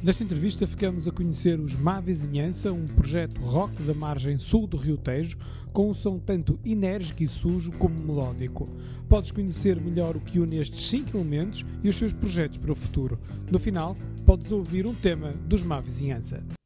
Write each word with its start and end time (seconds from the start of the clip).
Nesta 0.00 0.22
entrevista 0.22 0.64
ficamos 0.64 1.08
a 1.08 1.12
conhecer 1.12 1.58
os 1.58 1.74
Má 1.74 1.98
Vizinhança, 1.98 2.72
um 2.72 2.86
projeto 2.86 3.40
rock 3.40 3.82
da 3.82 3.92
margem 3.92 4.38
sul 4.38 4.64
do 4.64 4.76
Rio 4.76 4.96
Tejo, 4.96 5.36
com 5.72 5.90
um 5.90 5.94
som 5.94 6.20
tanto 6.20 6.56
enérgico 6.64 7.24
e 7.24 7.28
sujo 7.28 7.72
como 7.72 7.98
melódico. 7.98 8.68
Podes 9.08 9.32
conhecer 9.32 9.80
melhor 9.80 10.16
o 10.16 10.20
que 10.20 10.38
une 10.38 10.58
estes 10.58 10.86
cinco 10.86 11.16
elementos 11.16 11.66
e 11.82 11.88
os 11.88 11.96
seus 11.96 12.12
projetos 12.12 12.58
para 12.58 12.70
o 12.70 12.76
futuro. 12.76 13.18
No 13.50 13.58
final, 13.58 13.96
podes 14.24 14.52
ouvir 14.52 14.86
um 14.86 14.94
tema 14.94 15.32
dos 15.48 15.64
Má 15.64 15.80
Vizinhança. 15.80 16.57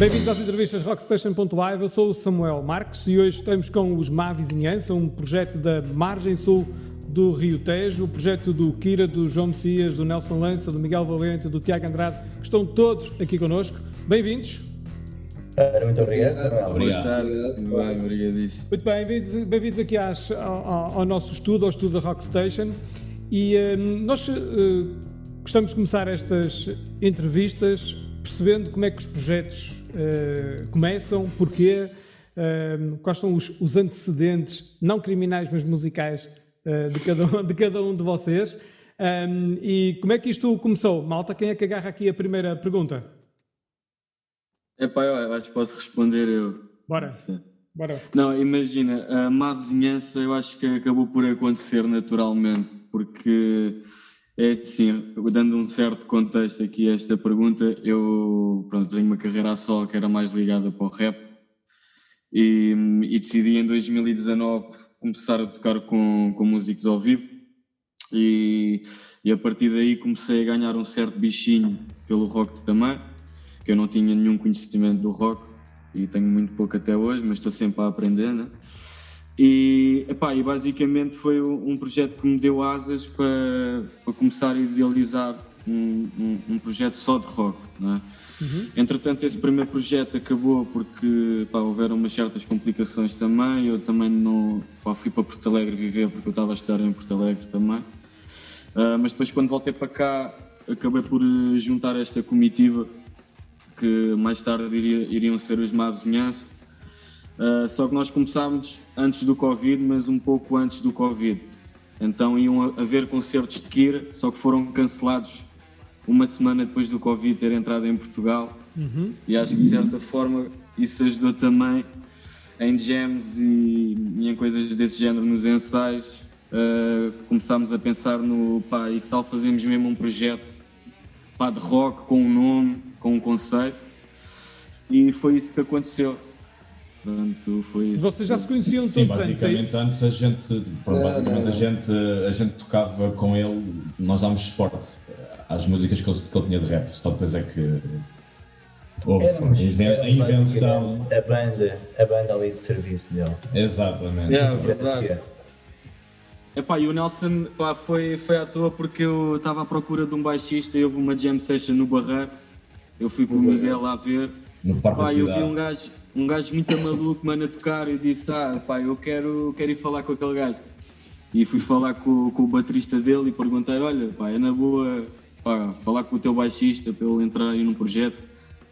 Bem-vindos 0.00 0.28
às 0.28 0.40
entrevistas 0.40 0.80
Rockstation.live. 0.80 1.82
Eu 1.82 1.88
sou 1.90 2.08
o 2.08 2.14
Samuel 2.14 2.62
Marques 2.62 3.06
e 3.06 3.18
hoje 3.18 3.36
estamos 3.36 3.68
com 3.68 3.94
os 3.98 4.08
Má 4.08 4.32
Vizinhança, 4.32 4.94
um 4.94 5.06
projeto 5.06 5.58
da 5.58 5.82
margem 5.82 6.36
sul 6.36 6.66
do 7.06 7.32
Rio 7.32 7.58
Tejo, 7.58 8.04
o 8.04 8.08
projeto 8.08 8.50
do 8.50 8.72
Kira, 8.72 9.06
do 9.06 9.28
João 9.28 9.48
Messias, 9.48 9.98
do 9.98 10.04
Nelson 10.06 10.38
Lança, 10.38 10.72
do 10.72 10.78
Miguel 10.78 11.04
Valente, 11.04 11.50
do 11.50 11.60
Tiago 11.60 11.86
Andrade, 11.86 12.16
que 12.38 12.44
estão 12.44 12.64
todos 12.64 13.12
aqui 13.20 13.38
connosco. 13.38 13.78
Bem-vindos. 14.08 14.62
Muito 15.84 16.00
obrigado, 16.00 16.36
Samuel. 16.38 16.70
Boas 16.70 16.94
tardes, 16.94 17.54
tudo 17.56 17.76
bem, 17.76 18.00
obrigadíssimo. 18.00 18.68
Muito 18.70 18.82
bem, 18.82 19.06
bem-vindos 19.06 19.44
bem 19.44 19.84
aqui 19.84 19.98
às, 19.98 20.30
ao, 20.30 20.98
ao, 21.00 21.04
nosso 21.04 21.30
estudo, 21.30 21.66
ao 21.66 21.68
estudo 21.68 22.00
da 22.00 22.08
Rockstation. 22.08 22.70
E 23.30 23.54
um, 23.78 23.98
nós 23.98 24.26
uh, 24.28 24.96
gostamos 25.42 25.72
de 25.72 25.74
começar 25.74 26.08
estas 26.08 26.70
entrevistas 27.02 27.94
percebendo 28.22 28.70
como 28.70 28.86
é 28.86 28.90
que 28.90 28.98
os 28.98 29.06
projetos 29.06 29.79
uh, 29.90 30.66
começam, 30.70 31.28
porquê, 31.30 31.88
uh, 32.36 32.96
quais 32.98 33.18
são 33.18 33.34
os, 33.34 33.60
os, 33.60 33.76
antecedentes, 33.76 34.76
não 34.80 35.00
criminais, 35.00 35.48
mas 35.50 35.64
musicais, 35.64 36.28
uh, 36.66 36.90
de, 36.90 37.00
cada 37.00 37.24
um, 37.24 37.44
de 37.44 37.54
cada 37.54 37.82
um 37.82 37.94
de 37.94 38.02
vocês. 38.02 38.56
Um, 38.98 39.54
e 39.62 39.98
como 40.00 40.12
é 40.12 40.18
que 40.18 40.28
isto 40.28 40.58
começou? 40.58 41.02
Malta, 41.02 41.34
quem 41.34 41.48
é 41.48 41.54
que 41.54 41.64
agarra 41.64 41.88
aqui 41.88 42.08
a 42.08 42.14
primeira 42.14 42.54
pergunta? 42.54 43.04
É 44.78 44.86
pá, 44.86 45.04
eu 45.04 45.32
acho 45.32 45.48
que 45.48 45.54
posso 45.54 45.76
responder 45.76 46.28
eu. 46.28 46.64
Bora. 46.88 47.14
Bora. 47.74 48.02
Não, 48.14 48.36
imagina, 48.36 49.06
a 49.06 49.30
má 49.30 49.54
vizinhança 49.54 50.18
eu 50.18 50.34
acho 50.34 50.58
que 50.58 50.66
acabou 50.66 51.06
por 51.06 51.24
acontecer 51.24 51.84
naturalmente, 51.84 52.76
porque 52.90 53.82
é 54.36 54.64
sim, 54.64 55.14
dando 55.32 55.56
um 55.56 55.68
certo 55.68 56.06
contexto 56.06 56.62
aqui 56.62 56.88
a 56.88 56.94
esta 56.94 57.16
pergunta, 57.16 57.64
eu 57.82 58.66
pronto, 58.68 58.94
tenho 58.94 59.06
uma 59.06 59.16
carreira 59.16 59.54
solo 59.56 59.86
que 59.86 59.96
era 59.96 60.08
mais 60.08 60.32
ligada 60.32 60.70
para 60.70 60.86
o 60.86 60.88
rap 60.88 61.18
e, 62.32 62.74
e 63.02 63.18
decidi 63.18 63.56
em 63.56 63.66
2019 63.66 64.66
começar 64.98 65.40
a 65.40 65.46
tocar 65.46 65.80
com, 65.80 66.32
com 66.36 66.44
músicos 66.44 66.86
ao 66.86 66.98
vivo 66.98 67.28
e, 68.12 68.82
e 69.24 69.30
a 69.30 69.36
partir 69.36 69.70
daí 69.70 69.96
comecei 69.96 70.42
a 70.42 70.44
ganhar 70.44 70.76
um 70.76 70.84
certo 70.84 71.18
bichinho 71.18 71.78
pelo 72.06 72.26
rock 72.26 72.64
também, 72.64 73.00
que 73.64 73.72
eu 73.72 73.76
não 73.76 73.86
tinha 73.86 74.14
nenhum 74.14 74.36
conhecimento 74.36 75.00
do 75.00 75.10
rock 75.10 75.42
e 75.94 76.06
tenho 76.06 76.26
muito 76.26 76.52
pouco 76.54 76.76
até 76.76 76.96
hoje, 76.96 77.22
mas 77.22 77.38
estou 77.38 77.52
sempre 77.52 77.82
a 77.82 77.88
aprender, 77.88 78.32
né? 78.32 78.48
E, 79.42 80.04
epá, 80.06 80.34
e 80.34 80.42
basicamente 80.42 81.16
foi 81.16 81.40
um 81.40 81.74
projeto 81.74 82.20
que 82.20 82.26
me 82.26 82.38
deu 82.38 82.62
asas 82.62 83.06
para, 83.06 83.84
para 84.04 84.12
começar 84.12 84.54
a 84.54 84.58
idealizar 84.58 85.34
um, 85.66 86.06
um, 86.18 86.38
um 86.46 86.58
projeto 86.58 86.92
só 86.92 87.16
de 87.16 87.26
rock. 87.26 87.56
É? 87.80 87.84
Uhum. 88.44 88.68
Entretanto, 88.76 89.24
esse 89.24 89.38
primeiro 89.38 89.70
projeto 89.70 90.18
acabou 90.18 90.66
porque 90.66 91.46
pá, 91.50 91.58
houveram 91.60 91.96
umas 91.96 92.12
certas 92.12 92.44
complicações 92.44 93.14
também. 93.14 93.66
Eu 93.66 93.78
também 93.78 94.10
não 94.10 94.62
pá, 94.84 94.94
fui 94.94 95.10
para 95.10 95.24
Porto 95.24 95.48
Alegre 95.48 95.74
viver 95.74 96.10
porque 96.10 96.28
eu 96.28 96.32
estava 96.32 96.50
a 96.50 96.54
estar 96.54 96.78
em 96.78 96.92
Porto 96.92 97.14
Alegre 97.14 97.46
também. 97.46 97.78
Uh, 97.78 98.98
mas 99.00 99.12
depois, 99.12 99.32
quando 99.32 99.48
voltei 99.48 99.72
para 99.72 99.88
cá, 99.88 100.34
acabei 100.70 101.00
por 101.00 101.22
juntar 101.56 101.96
esta 101.96 102.22
comitiva 102.22 102.86
que 103.78 104.14
mais 104.18 104.42
tarde 104.42 104.76
iria, 104.76 105.06
iriam 105.08 105.38
ser 105.38 105.58
os 105.60 105.72
Má 105.72 105.90
Vizinhança 105.90 106.44
Uh, 107.40 107.66
só 107.70 107.88
que 107.88 107.94
nós 107.94 108.10
começámos 108.10 108.80
antes 108.94 109.22
do 109.22 109.34
Covid, 109.34 109.82
mas 109.82 110.08
um 110.08 110.18
pouco 110.18 110.58
antes 110.58 110.80
do 110.80 110.92
Covid. 110.92 111.40
Então 111.98 112.38
iam 112.38 112.74
haver 112.78 113.08
concertos 113.08 113.62
de 113.62 113.68
Kira, 113.68 114.08
só 114.12 114.30
que 114.30 114.36
foram 114.36 114.66
cancelados 114.66 115.40
uma 116.06 116.26
semana 116.26 116.66
depois 116.66 116.90
do 116.90 116.98
Covid 116.98 117.34
ter 117.38 117.52
entrado 117.52 117.86
em 117.86 117.96
Portugal. 117.96 118.58
Uhum. 118.76 119.14
E 119.26 119.38
acho 119.38 119.56
que 119.56 119.62
de 119.62 119.68
certa 119.68 119.98
forma 119.98 120.48
isso 120.76 121.02
ajudou 121.02 121.32
também 121.32 121.82
em 122.58 122.76
jams 122.76 123.38
e, 123.38 123.96
e 124.18 124.28
em 124.28 124.36
coisas 124.36 124.74
desse 124.74 124.98
género 124.98 125.24
nos 125.24 125.46
ensaios. 125.46 126.20
Uh, 126.52 127.12
começámos 127.26 127.72
a 127.72 127.78
pensar 127.78 128.18
no 128.18 128.60
pá, 128.68 128.90
e 128.90 129.00
que 129.00 129.08
tal 129.08 129.24
fazemos 129.24 129.64
mesmo 129.64 129.88
um 129.88 129.94
projeto 129.94 130.52
pá, 131.38 131.48
de 131.48 131.58
rock 131.58 132.02
com 132.06 132.20
um 132.20 132.34
nome, 132.34 132.82
com 132.98 133.14
um 133.14 133.20
conceito. 133.20 133.78
E 134.90 135.10
foi 135.10 135.36
isso 135.36 135.54
que 135.54 135.60
aconteceu. 135.60 136.18
Portanto, 137.02 137.64
foi 137.72 137.86
isso. 137.88 138.00
Vocês 138.00 138.28
já 138.28 138.36
se 138.36 138.46
conheciam 138.46 138.86
Sim, 138.86 139.06
todos 139.06 139.24
basicamente 139.24 139.76
antes, 139.76 140.02
a 140.02 140.10
gente, 140.10 140.60
basicamente 140.84 141.48
a 141.48 141.50
gente, 141.50 141.90
a 142.28 142.30
gente 142.30 142.52
tocava 142.52 143.10
com 143.12 143.36
ele, 143.36 143.82
nós 143.98 144.20
dámos 144.20 144.42
suporte 144.42 144.96
às 145.48 145.66
músicas 145.66 146.00
que 146.00 146.10
ele, 146.10 146.20
que 146.20 146.38
ele 146.38 146.46
tinha 146.46 146.60
de 146.60 146.70
rap, 146.70 146.92
só 146.92 147.10
depois 147.10 147.34
é 147.34 147.42
que 147.42 147.80
houve 149.06 149.26
a 149.26 150.08
invenção. 150.08 151.06
A 151.10 151.20
banda, 151.22 151.78
a 151.98 152.04
banda 152.04 152.34
ali 152.34 152.50
de 152.50 152.58
serviço 152.58 153.14
dele. 153.14 153.34
Exatamente. 153.54 154.34
É, 154.34 154.54
verdade. 154.56 155.18
Epá, 156.54 156.78
e 156.78 156.88
o 156.88 156.92
Nelson 156.92 157.46
pá, 157.56 157.74
foi, 157.74 158.16
foi 158.16 158.36
à 158.36 158.44
toa 158.44 158.70
porque 158.70 159.04
eu 159.04 159.36
estava 159.36 159.62
à 159.62 159.64
procura 159.64 160.04
de 160.04 160.14
um 160.14 160.22
baixista 160.22 160.76
e 160.76 160.84
houve 160.84 160.96
uma 160.96 161.16
jam 161.16 161.38
session 161.38 161.74
no 161.74 161.86
Barreiro. 161.86 162.30
Eu 162.98 163.08
fui 163.08 163.26
com 163.26 163.34
o 163.34 163.40
Miguel 163.40 163.80
lá 163.80 163.96
ver. 163.96 164.30
No 164.62 164.74
Parque 164.80 165.00
pá, 165.00 165.14
eu 165.14 165.26
vi 165.26 165.42
um 165.42 165.54
gajo, 165.54 165.90
um 166.14 166.26
gajo 166.26 166.54
muito 166.54 166.76
maluco, 166.78 167.24
mano, 167.24 167.44
a 167.44 167.48
tocar, 167.48 167.88
e 167.88 167.96
disse, 167.96 168.30
ah, 168.30 168.62
pá, 168.66 168.80
eu 168.80 168.96
quero, 168.96 169.54
quero 169.56 169.72
ir 169.72 169.76
falar 169.76 170.02
com 170.02 170.12
aquele 170.12 170.34
gajo. 170.34 170.60
E 171.32 171.44
fui 171.44 171.60
falar 171.60 171.94
com, 171.94 172.30
com 172.30 172.42
o 172.42 172.46
baterista 172.46 172.98
dele 172.98 173.28
e 173.28 173.32
perguntei, 173.32 173.78
olha, 173.78 174.08
pá, 174.08 174.30
é 174.30 174.38
na 174.38 174.52
boa, 174.52 175.06
pá, 175.42 175.72
falar 175.84 176.04
com 176.04 176.16
o 176.16 176.18
teu 176.18 176.34
baixista 176.34 176.92
para 176.92 177.06
ele 177.06 177.22
entrar 177.22 177.50
aí 177.50 177.62
num 177.62 177.74
projeto. 177.74 178.18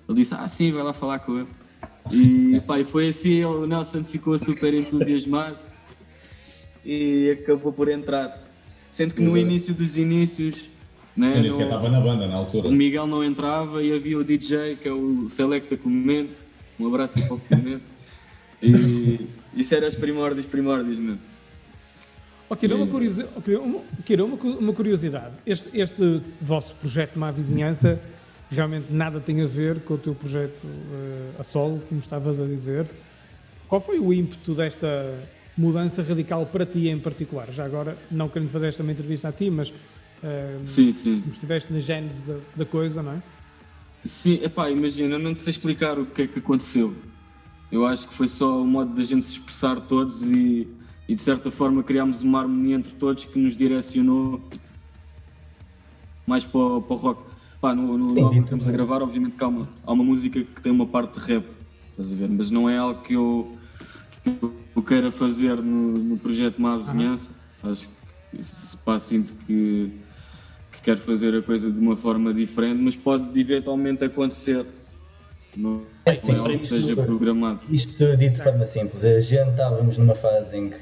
Ele 0.09 0.19
disse, 0.19 0.35
ah, 0.35 0.49
sim, 0.49 0.73
vai 0.73 0.83
lá 0.83 0.93
falar 0.93 1.21
com 1.21 1.39
ele. 1.39 1.49
E, 2.13 2.61
pá, 2.67 2.81
e 2.81 2.85
foi 2.85 3.09
assim, 3.09 3.45
o 3.45 3.67
Nelson 3.67 4.03
ficou 4.03 4.39
super 4.39 4.75
entusiasmado 4.75 5.59
e 6.85 7.31
acabou 7.31 7.73
por 7.73 7.89
entrar. 7.89 8.47
Sendo 8.91 9.15
que 9.15 9.23
no 9.23 9.37
início 9.37 9.75
dos 9.75 9.99
inícios 9.99 10.69
né? 11.19 11.43
Sequer 11.51 11.65
estava 11.65 11.89
na 11.89 12.01
banda 12.01 12.29
na 12.29 12.37
altura. 12.37 12.69
O 12.69 12.73
Miguel 12.73 13.07
não 13.09 13.25
entrava 13.25 13.83
e 13.83 13.93
havia 13.93 14.17
o 14.17 14.23
DJ, 14.23 14.77
que 14.77 14.89
é 14.89 14.93
o 14.93 15.29
Selecta 15.29 15.77
Clemente, 15.77 16.31
um 16.79 16.87
abraço 16.87 17.21
para 17.21 17.35
o 17.35 17.41
Clemente. 17.41 17.83
E 18.63 19.29
isso 19.55 19.75
era 19.75 19.87
as 19.87 19.95
primórdias, 19.95 20.47
primórdias 20.47 20.99
mesmo. 20.99 21.21
Ok, 22.51 22.73
uma, 22.73 22.87
curiosidade, 22.87 23.31
uma, 23.57 24.37
uma 24.59 24.73
curiosidade. 24.73 25.35
Este, 25.47 25.69
este 25.75 26.23
vosso 26.41 26.75
projeto 26.77 27.19
Má 27.19 27.31
Vizinhança 27.31 28.01
realmente 28.51 28.91
nada 28.91 29.21
tem 29.21 29.43
a 29.43 29.47
ver 29.47 29.81
com 29.81 29.95
o 29.95 29.99
teu 29.99 30.15
projeto 30.15 30.65
uh, 30.65 31.41
a 31.41 31.45
solo, 31.45 31.83
como 31.89 32.01
estavas 32.01 32.41
a 32.41 32.47
dizer. 32.47 32.87
Qual 33.69 33.83
foi 33.83 33.99
o 33.99 34.13
ímpeto 34.13 34.55
desta 34.55 34.89
mudança 35.57 36.03
radical 36.03 36.47
para 36.47 36.65
ti 36.65 36.89
em 36.89 36.99
particular? 36.99 37.53
Já 37.53 37.67
agora, 37.67 37.99
não 38.11 38.29
querendo 38.31 38.51
fazer 38.51 38.69
esta 38.69 38.83
entrevista 38.83 39.29
a 39.29 39.33
ti, 39.33 39.51
mas 39.51 39.69
uh, 39.69 39.75
sim, 40.65 40.95
sim. 40.95 41.23
estiveste 41.31 41.71
na 41.71 41.81
gênese 41.81 42.19
da, 42.21 42.39
da 42.57 42.65
coisa, 42.65 43.03
não 43.03 43.13
é? 43.13 43.23
Sim, 44.05 44.35
epá, 44.43 44.71
imagina, 44.71 45.15
eu 45.17 45.19
não 45.19 45.35
te 45.35 45.43
sei 45.43 45.51
explicar 45.51 45.99
o 45.99 46.07
que 46.13 46.23
é 46.23 46.29
que 46.29 46.39
aconteceu. 46.39 47.13
Eu 47.71 47.87
acho 47.87 48.09
que 48.09 48.15
foi 48.15 48.29
só 48.29 48.63
o 48.63 48.67
modo 48.67 48.95
da 48.95 49.05
gente 49.05 49.25
se 49.25 49.33
expressar 49.33 49.81
todos 49.87 50.23
e, 50.23 50.79
e 51.07 51.15
de 51.15 51.23
certa 51.23 51.51
forma 51.51 51.83
criámos 51.83 52.23
uma 52.23 52.41
harmonia 52.41 52.77
entre 52.77 52.95
todos 52.95 53.27
que 53.27 53.39
nos 53.39 53.57
direcionou 53.57 54.49
mais 56.27 56.45
para, 56.45 56.61
o, 56.61 56.83
para 56.83 56.95
o 56.95 56.99
rock. 56.99 57.33
Pá, 57.61 57.75
no, 57.75 57.99
no 57.99 58.07
Sim, 58.11 58.25
álbum 58.25 58.39
que 58.39 58.45
estamos 58.45 58.69
a 58.69 58.73
gravar, 58.73 59.03
obviamente 59.03 59.37
que 59.37 59.45
há 59.45 59.49
uma, 59.49 59.81
há 59.83 59.93
uma 59.93 60.05
música 60.05 60.45
que 60.45 60.63
tem 60.63 60.71
uma 60.71 60.87
parte 60.87 61.19
de 61.19 61.27
rap, 61.27 61.47
estás 61.91 62.13
a 62.13 62.17
ver? 62.17 62.29
Mas 62.29 62.51
não 62.51 62.71
é 62.71 62.79
algo 62.79 63.03
que 63.03 63.15
eu, 63.15 63.59
que 64.23 64.39
eu 64.77 64.83
queira 64.83 65.11
fazer 65.11 65.61
no, 65.63 65.93
no 66.05 66.19
projeto 66.19 66.61
Má 66.61 66.77
Vizinhança. 66.77 67.35
Acho 67.63 67.89
que 67.89 68.41
isso, 68.41 68.79
pá, 68.85 68.99
sinto 69.01 69.35
que 69.45 70.08
quero 70.83 70.99
fazer 70.99 71.35
a 71.35 71.43
coisa 71.43 71.71
de 71.71 71.79
uma 71.79 71.97
forma 71.97 72.33
diferente, 72.33 72.81
mas 72.81 72.97
pode 72.97 73.39
eventualmente 73.39 74.05
acontecer. 74.05 74.65
Não 75.57 75.83
é, 76.05 76.13
sim, 76.13 76.33
é 76.33 76.37
algo 76.37 76.59
que 76.59 76.67
seja 76.67 76.95
programado. 76.95 77.61
Isto 77.69 78.17
dito 78.17 78.39
de 78.39 78.43
forma 78.43 78.65
simples, 78.65 79.05
a 79.05 79.19
gente 79.21 79.51
estávamos 79.51 79.99
numa 79.99 80.15
fase 80.15 80.57
em 80.57 80.71
que 80.71 80.79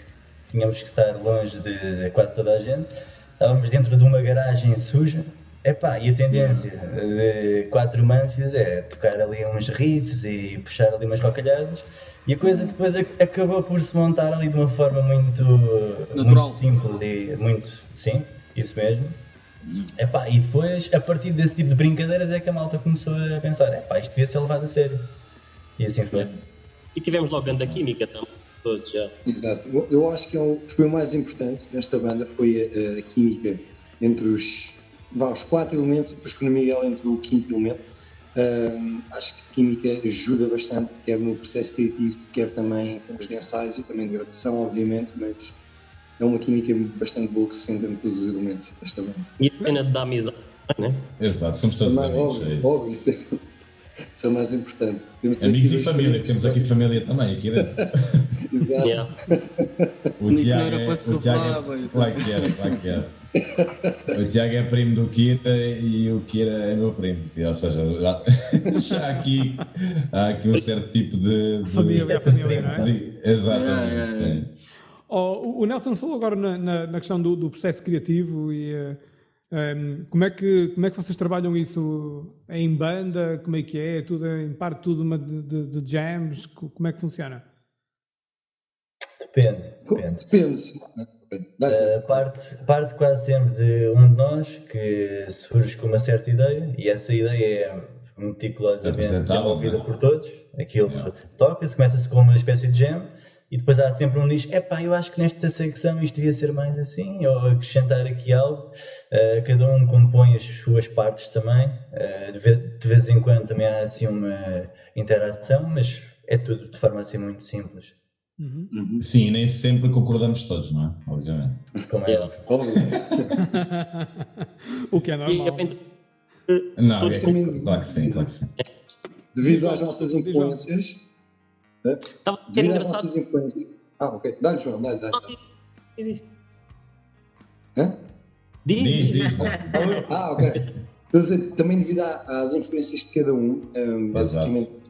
tínhamos 0.51 0.83
que 0.83 0.89
estar 0.89 1.13
longe 1.17 1.59
de, 1.61 2.05
de 2.05 2.11
quase 2.11 2.35
toda 2.35 2.53
a 2.53 2.59
gente, 2.59 2.87
estávamos 3.33 3.71
dentro 3.71 3.97
de 3.97 4.05
uma 4.05 4.21
garagem 4.21 4.77
suja, 4.79 5.25
Epá, 5.65 5.99
e 5.99 6.11
a 6.11 6.15
tendência 6.15 6.71
de 6.71 7.65
quatro 7.71 8.05
manfias 8.07 8.55
é 8.55 8.83
tocar 8.83 9.21
ali 9.21 9.45
uns 9.47 9.69
riffs 9.69 10.23
e 10.23 10.59
puxar 10.59 10.95
ali 10.95 11.07
umas 11.07 11.19
rocalhadas 11.19 11.83
e 12.27 12.35
a 12.35 12.37
coisa 12.37 12.67
depois 12.67 12.95
acabou 12.97 13.63
por 13.63 13.81
se 13.81 13.97
montar 13.97 14.33
ali 14.33 14.49
de 14.49 14.57
uma 14.57 14.69
forma 14.69 15.01
muito, 15.01 15.45
muito 15.45 16.49
simples 16.49 17.01
e 17.01 17.37
muito. 17.39 17.71
Sim, 17.95 18.25
isso 18.57 18.77
mesmo. 18.77 19.09
Epá, 19.99 20.29
e 20.29 20.39
depois, 20.39 20.91
a 20.95 21.01
partir 21.01 21.33
desse 21.33 21.57
tipo 21.57 21.71
de 21.71 21.75
brincadeiras, 21.75 22.31
é 22.31 22.39
que 22.39 22.49
a 22.49 22.53
malta 22.53 22.79
começou 22.79 23.15
a 23.15 23.41
pensar: 23.41 23.73
epá, 23.73 23.99
isto 23.99 24.11
devia 24.11 24.27
ser 24.27 24.39
levado 24.39 24.65
a 24.65 24.67
sério. 24.67 25.01
E 25.79 25.85
assim 25.85 26.07
foi. 26.07 26.29
E 26.95 27.01
tivemos 27.01 27.29
logo 27.29 27.53
da 27.53 27.67
química 27.67 28.07
também, 28.07 28.29
todos 28.63 28.91
já. 28.91 29.11
Exato. 29.27 29.69
Eu 29.91 30.11
acho 30.11 30.29
que, 30.31 30.37
é 30.37 30.41
o 30.41 30.57
que 30.57 30.75
foi 30.75 30.87
o 30.87 30.91
mais 30.91 31.15
importante 31.15 31.65
nesta 31.73 31.99
banda 31.99 32.27
foi 32.37 32.63
a, 32.63 32.99
a 32.99 33.03
química 33.03 33.61
entre 34.01 34.29
os 34.29 34.73
vá, 35.13 35.31
os 35.31 35.43
quatro 35.43 35.77
elementos 35.77 36.13
e 36.13 36.17
depois 36.17 36.35
com 36.35 36.47
o 36.47 36.51
Miguel 36.51 36.85
entre 36.85 37.07
o 37.07 37.19
quinto 37.19 37.55
elemento. 37.55 37.97
Um, 38.37 39.01
acho 39.13 39.35
que 39.35 39.41
a 39.41 39.55
química 39.55 40.07
ajuda 40.07 40.49
bastante, 40.49 40.91
quer 41.05 41.19
no 41.19 41.37
processo 41.37 41.73
criativo, 41.75 42.19
quer 42.33 42.51
também 42.55 43.01
com 43.07 43.15
os 43.15 43.27
de 43.27 43.35
ensaios 43.35 43.79
e 43.79 43.83
também 43.83 44.07
de 44.07 44.13
gravação, 44.15 44.63
obviamente, 44.63 45.13
mas 45.17 45.55
é 46.19 46.25
uma 46.25 46.39
química 46.39 46.75
bastante 46.99 47.33
boa 47.33 47.49
que 47.49 47.57
se 47.57 47.63
sente 47.63 47.87
em 47.87 47.97
todos 47.97 48.23
os 48.23 48.35
elementos 48.35 48.69
desta 48.81 49.03
banda. 49.03 49.15
E 49.39 49.49
a 49.49 49.65
pena 49.65 49.85
da 49.85 50.03
amizade, 50.03 50.37
né? 50.79 50.95
Exato, 51.21 51.59
somos 51.59 51.77
todos 51.77 51.95
também, 51.95 52.11
amigos. 52.11 52.37
Óbvio, 52.37 52.53
é 52.53 52.55
isso. 52.55 52.69
óbvio 52.69 52.93
isso, 52.93 53.11
é, 53.11 53.13
isso 54.17 54.27
é 54.27 54.29
o 54.29 54.33
mais 54.33 54.53
importante. 54.53 55.01
Amigos 55.43 55.73
e 55.73 55.83
família, 55.83 56.23
temos 56.23 56.47
aqui 56.47 56.61
família 56.61 57.05
também, 57.05 57.35
aqui 57.35 57.51
dentro. 57.51 57.75
Exato. 58.53 58.89
Yeah. 58.89 59.11
O 60.21 60.35
Tiago 60.35 60.77
é, 60.77 60.89
o 60.89 61.19
Tiago 61.19 61.75
é, 61.75 61.89
claro 61.89 62.15
que 62.15 62.33
era, 62.33 62.51
claro 62.51 62.77
que 62.77 62.89
era. 62.89 63.09
O 64.19 64.29
Tiago 64.29 64.55
é 64.55 64.63
primo 64.63 64.95
do 64.95 65.09
Kira 65.09 65.57
e 65.57 66.11
o 66.11 66.21
Kira 66.21 66.53
é 66.53 66.75
meu 66.75 66.93
primo. 66.93 67.19
Ou 67.37 67.55
seja, 67.55 68.01
já, 68.01 68.23
já 68.81 69.11
aqui, 69.11 69.57
há 70.13 70.29
aqui 70.29 70.49
um 70.49 70.61
certo 70.61 70.91
tipo 70.91 71.17
de. 71.19 71.65
de 71.65 71.71
família, 71.71 72.21
família, 72.21 72.63
não 72.63 72.71
é? 72.71 72.83
De, 72.83 73.13
exatamente. 73.25 74.25
É, 74.25 74.29
é, 74.29 74.39
é. 74.39 74.56
Oh, 75.09 75.63
o 75.63 75.67
Nelson 75.67 75.95
falou 75.95 76.17
agora 76.17 76.35
na, 76.35 76.59
na, 76.59 76.87
na 76.87 76.99
questão 76.99 77.21
do, 77.21 77.37
do, 77.37 77.49
processo 77.49 77.83
criativo 77.83 78.53
e 78.53 78.75
uh, 78.75 78.77
eh, 78.77 78.97
um, 79.53 79.59
ehm, 79.59 80.05
como, 80.11 80.25
é 80.25 80.31
que, 80.31 80.69
como 80.75 80.87
é 80.87 80.91
que 80.91 80.97
vocês 80.97 81.17
trabalham 81.17 81.57
isso 81.57 82.35
é 82.49 82.59
em 82.59 82.75
banda? 82.75 83.41
Como 83.45 83.55
é 83.57 83.63
que 83.63 83.79
é? 83.79 83.99
é 83.99 84.03
tudo 84.03 84.27
em 84.27 84.53
parte 84.53 84.83
tudo 84.83 85.19
de, 85.19 85.43
de, 85.43 85.81
de 85.81 85.93
jams? 85.93 86.47
Como 86.47 86.89
é 86.89 86.93
que 86.93 87.01
funciona? 87.01 87.45
Depende, 89.21 89.75
depende. 89.89 90.25
Depende. 90.25 90.63
Uh, 91.33 92.07
parte, 92.07 92.65
parte 92.65 92.95
quase 92.95 93.27
sempre 93.27 93.55
de 93.55 93.89
um 93.91 94.09
de 94.09 94.17
nós 94.17 94.59
que 94.71 95.27
surge 95.29 95.77
com 95.77 95.87
uma 95.87 95.99
certa 95.99 96.31
ideia 96.31 96.75
e 96.79 96.89
essa 96.89 97.13
ideia 97.13 97.67
é 97.67 97.85
meticulosamente 98.17 99.09
desenvolvida 99.09 99.81
por 99.81 99.97
todos. 99.97 100.29
Aquilo 100.59 100.89
yeah. 100.89 101.13
toca-se, 101.37 101.77
começa-se 101.77 102.09
com 102.09 102.21
uma 102.21 102.35
espécie 102.35 102.69
de 102.69 102.79
jam 102.79 103.07
e 103.57 103.59
depois 103.59 103.81
há 103.81 103.91
sempre 103.91 104.21
um 104.21 104.29
que 104.29 104.37
diz: 104.37 104.53
epá, 104.53 104.83
eu 104.83 104.93
acho 104.93 105.11
que 105.11 105.19
nesta 105.19 105.49
secção 105.49 106.03
isto 106.03 106.17
devia 106.17 106.31
ser 106.31 106.53
mais 106.53 106.79
assim, 106.79 107.25
ou 107.25 107.39
acrescentar 107.39 108.07
aqui 108.07 108.31
algo. 108.31 108.71
Uh, 109.11 109.43
cada 109.47 109.75
um 109.75 109.87
compõe 109.87 110.37
as 110.37 110.43
suas 110.43 110.87
partes 110.87 111.29
também. 111.29 111.67
Uh, 111.67 112.33
de, 112.33 112.39
vez, 112.39 112.59
de, 112.79 112.87
vez, 112.87 113.09
em 113.09 113.19
quando 113.19 113.47
também 113.47 113.67
há 113.67 113.81
assim 113.81 114.09
uma 114.09 114.69
interação, 114.95 115.71
mas 115.71 116.03
é 116.29 116.37
tudo 116.37 116.71
de 116.71 116.79
forma 116.79 117.01
assim 117.01 117.17
muito 117.17 117.43
simples. 117.43 117.95
Uhum. 118.39 118.69
Uhum. 118.71 119.01
Sim, 119.01 119.31
nem 119.31 119.47
sempre 119.47 119.89
concordamos 119.89 120.43
todos, 120.43 120.71
não 120.71 120.89
é? 120.89 120.93
Obviamente. 121.11 121.55
Como 121.89 122.05
é 122.05 122.21
óbvio. 122.21 122.41
o 124.93 125.01
que 125.01 125.13
é 125.13 125.17
normal. 125.17 125.57
Não, 126.77 127.09
é, 127.09 127.21
claro 127.63 127.81
que 127.81 127.87
sim, 127.87 128.11
claro 128.11 128.27
que 128.27 128.33
sim. 128.33 128.51
Devido 129.35 129.71
às 129.71 129.81
nossas 129.81 130.13
influências. 130.13 131.06
Né? 131.87 131.99
Devido 132.49 132.77
às 132.79 132.93
nossas 132.93 133.17
influências. 133.17 133.69
Ah, 133.99 134.09
ok. 134.09 134.37
Dá-lhe, 134.41 134.61
João, 134.61 134.83
dá-lhe. 134.83 134.99
Dá 134.99 135.11
Existe. 135.97 136.29
Hã? 137.77 137.97
Diz, 138.65 138.93
diz. 138.93 139.13
diz. 139.13 139.39
ah, 140.11 140.33
ok. 140.33 140.53
Então, 141.09 141.51
também 141.57 141.79
devido 141.79 142.01
às 142.01 142.53
influências 142.53 143.01
de 143.03 143.07
cada 143.13 143.33
um, 143.33 143.63
um 143.75 144.13
basicamente 144.13 144.87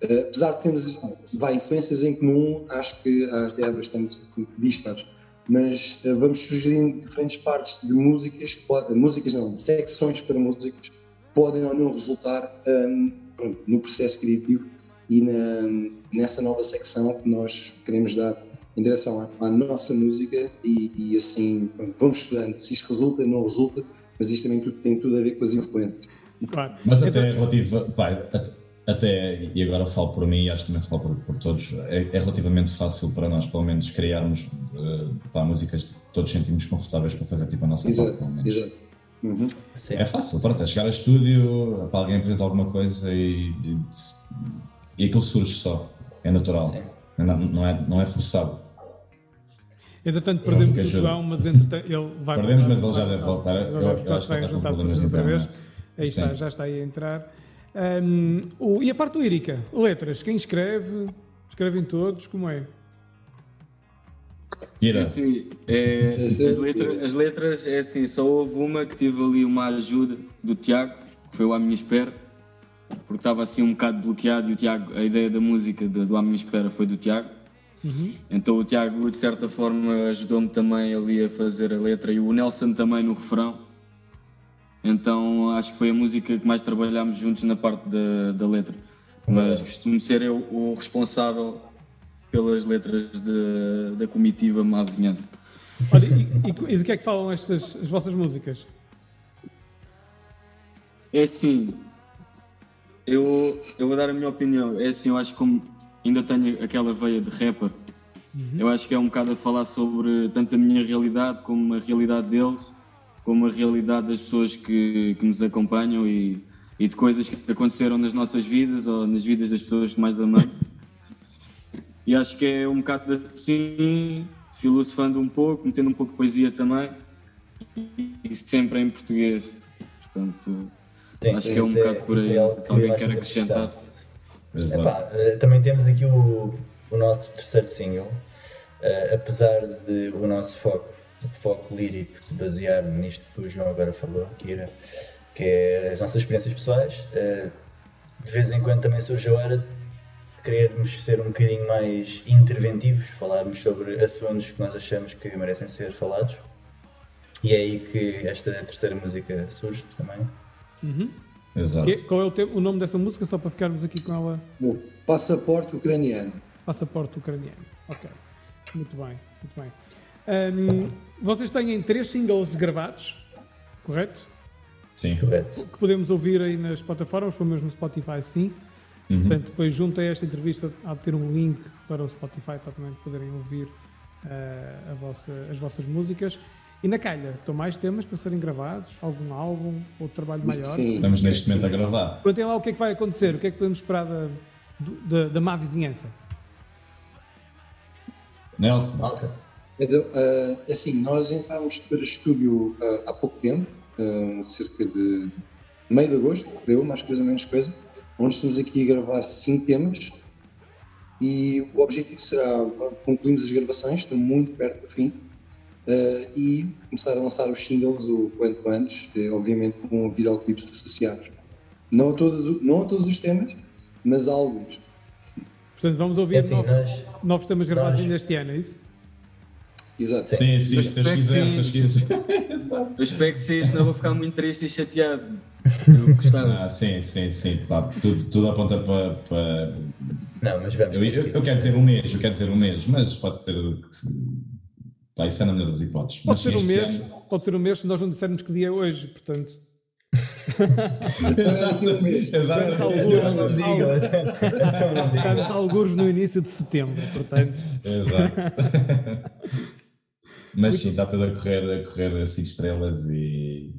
Uh, 0.00 0.28
apesar 0.28 0.52
de 0.52 0.62
termos 0.62 0.96
vai, 1.34 1.56
influências 1.56 2.04
em 2.04 2.14
comum, 2.14 2.64
acho 2.68 3.02
que 3.02 3.28
há 3.30 3.48
até 3.48 3.68
bastante 3.68 4.20
dispares, 4.56 5.04
mas 5.48 5.98
uh, 6.04 6.16
vamos 6.16 6.38
sugerindo 6.38 7.00
diferentes 7.00 7.38
partes 7.38 7.80
de 7.82 7.92
músicas, 7.92 8.54
pode, 8.54 8.94
músicas 8.94 9.34
não, 9.34 9.54
de 9.54 9.60
secções 9.60 10.20
para 10.20 10.38
músicas, 10.38 10.92
podem 11.34 11.64
ou 11.64 11.74
não 11.74 11.94
resultar 11.94 12.62
um, 12.64 13.12
pronto, 13.36 13.58
no 13.66 13.80
processo 13.80 14.20
criativo 14.20 14.66
e 15.08 15.20
na, 15.22 15.90
nessa 16.12 16.42
nova 16.42 16.62
secção 16.62 17.20
que 17.20 17.28
nós 17.28 17.72
queremos 17.84 18.14
dar 18.14 18.36
em 18.76 18.82
direção 18.82 19.20
à, 19.20 19.46
à 19.46 19.50
nossa 19.50 19.92
música 19.92 20.50
e, 20.62 20.92
e 20.96 21.16
assim 21.16 21.70
vamos 21.98 22.18
estudando 22.18 22.58
se 22.58 22.74
isto 22.74 22.92
resulta, 22.92 23.26
não 23.26 23.44
resulta, 23.44 23.82
mas 24.18 24.30
isto 24.30 24.44
também 24.44 24.60
tudo, 24.60 24.76
tem 24.78 24.98
tudo 24.98 25.16
a 25.16 25.20
ver 25.20 25.32
com 25.32 25.44
as 25.44 25.52
influências. 25.52 26.06
Claro. 26.46 26.74
Mas 26.84 27.02
até 27.02 27.20
então, 27.20 27.32
relativo, 27.32 27.90
pá, 27.92 28.10
até, 28.88 29.50
e 29.54 29.62
agora 29.62 29.86
falo 29.86 30.14
por 30.14 30.26
mim 30.26 30.44
e 30.44 30.50
acho 30.50 30.66
que 30.66 30.72
também 30.72 30.88
falo 30.88 31.02
por, 31.02 31.16
por 31.16 31.36
todos, 31.36 31.74
é, 31.88 32.08
é, 32.12 32.18
relativamente 32.18 32.70
fácil 32.72 33.10
para 33.12 33.28
nós, 33.28 33.46
pelo 33.46 33.62
menos, 33.62 33.90
criarmos 33.90 34.48
uh, 34.74 35.14
pá, 35.32 35.44
músicas 35.44 35.84
que 35.84 35.94
todos 36.12 36.30
sentimos 36.30 36.64
confortáveis 36.66 37.14
para 37.14 37.26
fazer 37.26 37.46
tipo 37.48 37.64
a 37.64 37.68
nossa 37.68 37.88
exato, 37.88 38.16
pelo 38.16 38.30
menos. 38.30 38.56
Exato. 38.56 38.72
Uhum. 39.22 39.46
É 39.90 40.04
fácil, 40.04 40.40
pronto, 40.40 40.62
é 40.62 40.66
chegar 40.66 40.86
a 40.86 40.90
estúdio, 40.90 41.88
para 41.90 42.00
alguém 42.00 42.16
apresentar 42.16 42.44
alguma 42.44 42.70
coisa 42.70 43.12
e, 43.12 43.50
e, 43.64 43.76
e 44.98 45.06
aquilo 45.06 45.22
surge 45.22 45.54
só, 45.54 45.90
é 46.24 46.30
natural, 46.30 46.74
não, 47.16 47.38
não, 47.38 47.66
é, 47.66 47.86
não 47.88 48.00
é 48.00 48.06
forçado. 48.06 48.58
Entretanto, 50.04 50.42
perdemos 50.42 50.78
o 50.78 50.84
João, 50.84 51.22
mas 51.22 51.44
entretanto 51.44 51.86
ele 51.86 52.12
vai 52.22 52.38
Perdemos, 52.38 52.64
voltar, 52.64 52.80
mas 52.80 52.96
ele 52.96 53.04
já 53.04 53.10
deve 53.10 53.24
voltar. 53.24 53.54
Eu, 53.56 53.62
eu, 53.62 53.80
eu 53.80 54.14
acho 54.14 54.26
que 54.26 54.28
vai 54.28 54.48
juntar 54.48 54.72
outra 54.72 55.22
vez. 55.22 55.48
Aí 55.98 56.06
está, 56.06 56.34
já 56.34 56.48
está 56.48 56.64
aí 56.64 56.80
a 56.80 56.84
entrar. 56.84 57.34
Um, 57.74 58.42
o, 58.58 58.82
e 58.82 58.90
a 58.90 58.94
parte 58.94 59.18
lírica? 59.18 59.58
Letras, 59.72 60.22
quem 60.22 60.36
escreve? 60.36 61.06
Escrevem 61.50 61.84
todos? 61.84 62.26
Como 62.26 62.48
é? 62.48 62.66
É 64.80 64.98
assim, 64.98 65.50
é, 65.66 66.14
as, 66.48 66.56
letras, 66.56 67.02
as 67.02 67.12
letras, 67.12 67.66
é 67.66 67.78
assim, 67.78 68.06
só 68.06 68.24
houve 68.24 68.54
uma 68.54 68.86
que 68.86 68.96
tive 68.96 69.22
ali 69.22 69.44
uma 69.44 69.66
ajuda 69.66 70.16
do 70.42 70.54
Tiago, 70.54 70.94
que 71.30 71.36
foi 71.36 71.54
À 71.54 71.58
Minha 71.58 71.74
Espera, 71.74 72.12
porque 72.88 73.16
estava 73.16 73.42
assim 73.42 73.62
um 73.62 73.72
bocado 73.72 74.00
bloqueado 74.00 74.50
e 74.50 74.52
o 74.52 74.56
Tiago, 74.56 74.94
a 74.94 75.02
ideia 75.02 75.30
da 75.30 75.40
música 75.40 75.86
de, 75.86 76.04
do 76.04 76.16
À 76.16 76.22
Minha 76.22 76.36
Espera 76.36 76.70
foi 76.70 76.86
do 76.86 76.96
Tiago. 76.96 77.28
Uhum. 77.84 78.12
Então 78.30 78.56
o 78.56 78.64
Tiago, 78.64 79.10
de 79.10 79.16
certa 79.16 79.48
forma, 79.48 80.08
ajudou-me 80.10 80.48
também 80.48 80.94
ali 80.94 81.24
a 81.24 81.28
fazer 81.28 81.72
a 81.72 81.78
letra 81.78 82.12
e 82.12 82.18
o 82.18 82.32
Nelson 82.32 82.72
também 82.72 83.02
no 83.02 83.14
refrão. 83.14 83.58
Então 84.82 85.50
acho 85.50 85.72
que 85.72 85.78
foi 85.78 85.90
a 85.90 85.94
música 85.94 86.38
que 86.38 86.46
mais 86.46 86.62
trabalhámos 86.62 87.18
juntos 87.18 87.44
na 87.44 87.56
parte 87.56 87.88
da, 87.88 88.32
da 88.32 88.46
letra. 88.46 88.74
Mas 89.26 89.60
costumo 89.60 90.00
ser 90.00 90.22
eu 90.22 90.36
o 90.50 90.74
responsável 90.74 91.60
pelas 92.30 92.64
letras 92.64 93.08
de, 93.12 93.96
da 93.96 94.06
comitiva 94.06 94.64
Má 94.64 94.82
Vizinhança. 94.84 95.24
Olha, 95.92 96.06
e, 96.06 96.72
e, 96.74 96.78
de 96.78 96.84
que 96.84 96.92
é 96.92 96.96
que 96.96 97.04
falam 97.04 97.30
estas 97.30 97.76
as 97.76 97.88
vossas 97.88 98.14
músicas? 98.14 98.66
É 101.12 101.22
assim, 101.22 101.74
eu, 103.12 103.60
eu 103.78 103.88
vou 103.88 103.96
dar 103.96 104.10
a 104.10 104.12
minha 104.12 104.28
opinião. 104.28 104.78
É 104.80 104.88
assim, 104.88 105.08
eu 105.08 105.16
acho 105.16 105.32
que 105.32 105.38
como 105.38 105.62
ainda 106.04 106.22
tenho 106.22 106.62
aquela 106.62 106.92
veia 106.92 107.20
de 107.20 107.30
rapper, 107.30 107.70
uhum. 108.34 108.56
eu 108.58 108.68
acho 108.68 108.86
que 108.86 108.94
é 108.94 108.98
um 108.98 109.06
bocado 109.06 109.32
a 109.32 109.36
falar 109.36 109.64
sobre 109.64 110.28
tanto 110.30 110.54
a 110.54 110.58
minha 110.58 110.84
realidade 110.84 111.42
como 111.42 111.74
a 111.74 111.78
realidade 111.78 112.28
deles 112.28 112.70
como 113.28 113.46
a 113.46 113.50
realidade 113.50 114.06
das 114.06 114.22
pessoas 114.22 114.56
que, 114.56 115.14
que 115.20 115.26
nos 115.26 115.42
acompanham 115.42 116.06
e, 116.06 116.42
e, 116.78 116.88
de 116.88 116.96
coisas 116.96 117.28
que 117.28 117.52
aconteceram 117.52 117.98
nas 117.98 118.14
nossas 118.14 118.42
vidas 118.42 118.86
ou 118.86 119.06
nas 119.06 119.22
vidas 119.22 119.50
das 119.50 119.60
pessoas 119.60 119.92
que 119.92 120.00
mais 120.00 120.18
amamos. 120.18 120.48
E 122.06 122.14
acho 122.14 122.38
que 122.38 122.46
é 122.46 122.66
um 122.66 122.78
bocado 122.78 123.12
assim, 123.12 124.26
filosofando 124.58 125.20
um 125.20 125.28
pouco, 125.28 125.66
metendo 125.66 125.90
um 125.90 125.92
pouco 125.92 126.12
de 126.12 126.16
poesia 126.16 126.50
também 126.50 126.88
e 128.24 128.34
sempre 128.34 128.80
em 128.80 128.88
português. 128.88 129.44
Portanto, 130.04 130.70
Sim, 131.20 131.30
acho 131.34 131.48
que 131.48 131.58
é 131.58 131.62
um 131.62 131.72
bocado 131.72 131.98
é, 131.98 132.00
por 132.02 132.18
aí. 132.18 132.36
É 132.38 132.48
se 132.48 132.70
alguém 132.70 132.96
quer 132.96 133.10
acrescentar. 133.10 133.70
Epá, 134.54 135.08
eh, 135.12 135.36
também 135.36 135.60
temos 135.60 135.86
aqui 135.86 136.04
o, 136.04 136.54
o 136.90 136.96
nosso 136.96 137.28
terceiro 137.32 137.66
single, 137.66 138.06
uh, 138.06 139.14
apesar 139.14 139.66
de 139.66 140.08
o 140.14 140.26
nosso 140.26 140.56
foco 140.56 140.86
foco 141.34 141.74
lírico 141.74 142.22
se 142.22 142.34
basear 142.34 142.82
nisto 142.82 143.24
que 143.34 143.40
o 143.40 143.48
João 143.48 143.68
agora 143.68 143.92
falou, 143.92 144.28
Kira, 144.38 144.70
que 145.34 145.44
é 145.44 145.90
as 145.92 146.00
nossas 146.00 146.16
experiências 146.16 146.54
pessoais. 146.54 147.06
Eh, 147.12 147.48
de 148.24 148.32
vez 148.32 148.50
em 148.50 148.60
quando 148.62 148.82
também 148.82 149.00
surge 149.00 149.28
a 149.28 149.32
hora 149.32 149.58
de 149.58 149.64
querermos 150.42 151.02
ser 151.02 151.20
um 151.20 151.24
bocadinho 151.24 151.66
mais 151.66 152.22
interventivos, 152.26 153.08
falarmos 153.08 153.60
sobre 153.60 154.02
assuntos 154.02 154.50
que 154.50 154.60
nós 154.60 154.74
achamos 154.74 155.14
que 155.14 155.36
merecem 155.36 155.68
ser 155.68 155.92
falados. 155.92 156.36
E 157.42 157.54
é 157.54 157.58
aí 157.58 157.80
que 157.80 158.26
esta 158.26 158.52
terceira 158.64 158.94
música 158.94 159.46
surge 159.50 159.84
também. 159.96 160.18
Uhum. 160.82 161.10
Exato. 161.56 161.86
Que, 161.86 161.96
qual 162.04 162.22
é 162.22 162.24
o, 162.24 162.56
o, 162.56 162.60
nome 162.60 162.78
dessa 162.78 162.98
música, 162.98 163.26
só 163.26 163.36
para 163.38 163.50
ficarmos 163.50 163.82
aqui 163.82 164.00
com 164.00 164.12
ela? 164.12 164.40
O 164.60 164.76
Passaporte 165.06 165.74
Ucraniano. 165.74 166.32
Passaporte 166.64 167.18
Ucraniano. 167.18 167.56
Ok. 167.88 168.08
Muito 168.74 168.96
bem, 168.96 169.18
muito 169.42 169.54
bem. 169.56 169.72
Um, 170.28 170.88
vocês 171.22 171.48
têm 171.48 171.80
três 171.82 172.08
singles 172.08 172.54
gravados, 172.54 173.26
correto? 173.82 174.20
Sim. 174.94 175.16
Correto. 175.16 175.64
Que 175.64 175.78
podemos 175.78 176.10
ouvir 176.10 176.42
aí 176.42 176.56
nas 176.56 176.82
plataformas, 176.82 177.34
pelo 177.34 177.48
menos 177.48 177.62
no 177.62 177.70
Spotify, 177.70 178.22
sim. 178.22 178.52
Uhum. 179.08 179.20
Portanto, 179.20 179.44
depois 179.46 179.74
junto 179.74 180.00
a 180.00 180.04
esta 180.04 180.26
entrevista 180.26 180.70
há 180.84 180.94
de 180.94 181.00
ter 181.00 181.14
um 181.14 181.32
link 181.32 181.60
para 181.86 182.02
o 182.02 182.08
Spotify 182.08 182.58
para 182.62 182.72
também 182.72 182.92
poderem 183.02 183.30
ouvir 183.32 183.64
uh, 183.64 184.96
vossa, 185.00 185.32
as 185.50 185.56
vossas 185.56 185.86
músicas. 185.86 186.38
E 186.82 186.86
na 186.86 186.98
calha, 186.98 187.34
estão 187.38 187.52
mais 187.52 187.76
temas 187.76 188.04
para 188.04 188.16
serem 188.16 188.38
gravados? 188.38 188.92
Algum 189.02 189.32
álbum? 189.34 189.80
Outro 189.98 190.14
trabalho 190.14 190.46
maior? 190.46 190.76
Sim. 190.76 190.94
Estamos 190.94 191.22
neste 191.22 191.48
momento 191.48 191.66
a 191.66 191.68
gravar. 191.68 192.22
Contem 192.22 192.44
lá 192.44 192.54
o 192.54 192.60
que 192.60 192.68
é 192.68 192.72
que 192.72 192.78
vai 192.78 192.92
acontecer, 192.92 193.34
o 193.34 193.38
que 193.38 193.48
é 193.48 193.50
que 193.50 193.58
podemos 193.58 193.78
esperar 193.78 194.04
da, 194.04 194.28
da, 194.78 195.28
da 195.28 195.40
má 195.40 195.56
vizinhança. 195.56 196.06
Nelson. 198.58 198.96
Uh, 199.80 200.70
assim, 200.70 200.92
nós 201.02 201.30
entramos 201.30 201.78
para 201.78 201.98
o 201.98 202.02
estúdio 202.02 202.76
uh, 202.80 203.08
há 203.08 203.12
pouco 203.12 203.38
tempo, 203.40 203.66
uh, 203.98 204.42
cerca 204.44 204.84
de 204.84 205.28
meio 205.88 206.08
de 206.08 206.16
agosto, 206.16 206.48
eu, 206.66 206.84
mais 206.84 207.02
coisa 207.02 207.22
menos 207.22 207.44
coisa, 207.44 207.72
onde 208.18 208.34
estamos 208.34 208.58
aqui 208.58 208.82
a 208.82 208.94
gravar 208.94 209.22
cinco 209.22 209.66
temas 209.66 210.12
e 211.20 211.70
o 211.74 211.80
objetivo 211.80 212.20
será 212.20 212.66
concluirmos 213.04 213.44
as 213.44 213.50
gravações, 213.50 214.00
estamos 214.00 214.24
muito 214.24 214.52
perto 214.52 214.86
do 214.86 214.92
fim, 214.92 215.12
uh, 215.88 216.38
e 216.38 216.66
começar 216.90 217.12
a 217.12 217.22
lançar 217.22 217.50
os 217.50 217.66
singles 217.66 218.04
o 218.04 218.30
quanto 218.36 218.68
antes, 218.68 219.08
eh, 219.16 219.30
obviamente 219.30 219.78
com 219.88 220.10
videoclipes 220.10 220.68
associados. 220.68 221.26
Não 221.90 222.10
a, 222.10 222.12
todos, 222.12 222.62
não 222.62 222.82
a 222.82 222.84
todos 222.84 223.06
os 223.06 223.18
temas, 223.18 223.56
mas 224.04 224.28
a 224.28 224.32
alguns. 224.32 224.78
Portanto, 225.72 225.96
vamos 225.96 226.18
ouvir 226.18 226.36
é 226.36 226.38
assim, 226.40 226.54
novos, 226.54 226.70
nós, 226.70 227.06
novos 227.22 227.46
temas 227.46 227.68
gravados 227.68 228.00
nós... 228.00 228.10
este 228.10 228.34
ano, 228.34 228.50
é 228.50 228.56
isso? 228.58 228.76
Exato. 229.98 230.28
Sim, 230.28 230.58
sim, 230.58 230.58
se 230.60 230.76
vocês 230.76 231.10
quiserem, 231.10 231.50
se 231.50 231.72
quiserem. 231.72 232.24
Eu 232.98 233.02
espero 233.02 233.32
que 233.32 233.40
sim, 233.40 233.64
senão 233.64 233.84
vou 233.86 233.94
ficar 233.94 234.12
muito 234.12 234.34
triste 234.34 234.66
e 234.66 234.68
chateado. 234.68 235.38
Eu 235.88 236.14
gostava. 236.16 236.64
Ah, 236.64 236.68
sim, 236.68 237.00
sim, 237.02 237.30
sim. 237.30 237.60
Pá, 237.66 237.82
tudo, 238.00 238.24
tudo 238.24 238.48
aponta 238.48 238.78
para. 238.78 239.14
para... 239.14 239.74
Não, 240.42 240.60
mas 240.62 240.74
vamos. 240.74 240.96
Eu, 240.96 241.04
eu, 241.04 241.26
eu, 241.28 241.42
quero 241.42 241.56
dizer 241.56 241.74
um 241.74 241.82
mês, 241.82 242.12
eu 242.12 242.20
quero 242.20 242.32
dizer 242.32 242.50
um 242.50 242.56
mês, 242.56 242.86
mas 242.86 243.14
pode 243.16 243.42
ser. 243.42 243.54
Pá, 245.18 245.26
isso 245.26 245.42
é 245.42 245.46
na 245.46 245.52
melhor 245.52 245.66
das 245.66 245.80
hipóteses. 245.80 246.22
Pode 246.22 246.38
ser 246.38 246.56
um 246.56 246.62
mês, 246.62 247.00
ano... 247.00 247.22
pode 247.28 247.42
ser 247.44 247.52
um 247.52 247.58
mês 247.58 247.80
se 247.80 247.88
nós 247.88 248.00
não 248.00 248.08
dissermos 248.08 248.40
que 248.40 248.52
dia 248.52 248.68
é 248.68 248.70
hoje, 248.70 249.08
portanto. 249.08 249.52
Exato, 251.36 251.84
Estamos 255.16 255.46
alguns 255.50 255.96
no 255.96 256.08
início 256.08 256.40
de 256.40 256.48
setembro, 256.48 257.02
portanto. 257.12 257.58
Exato. 257.84 258.36
Mas 260.54 260.76
sim, 260.76 260.90
está 260.90 261.04
tudo 261.04 261.24
a 261.24 261.30
correr, 261.32 261.80
a 261.80 261.84
correr 261.84 262.22
a 262.22 262.26
5 262.26 262.46
estrelas 262.46 263.10
e. 263.10 263.74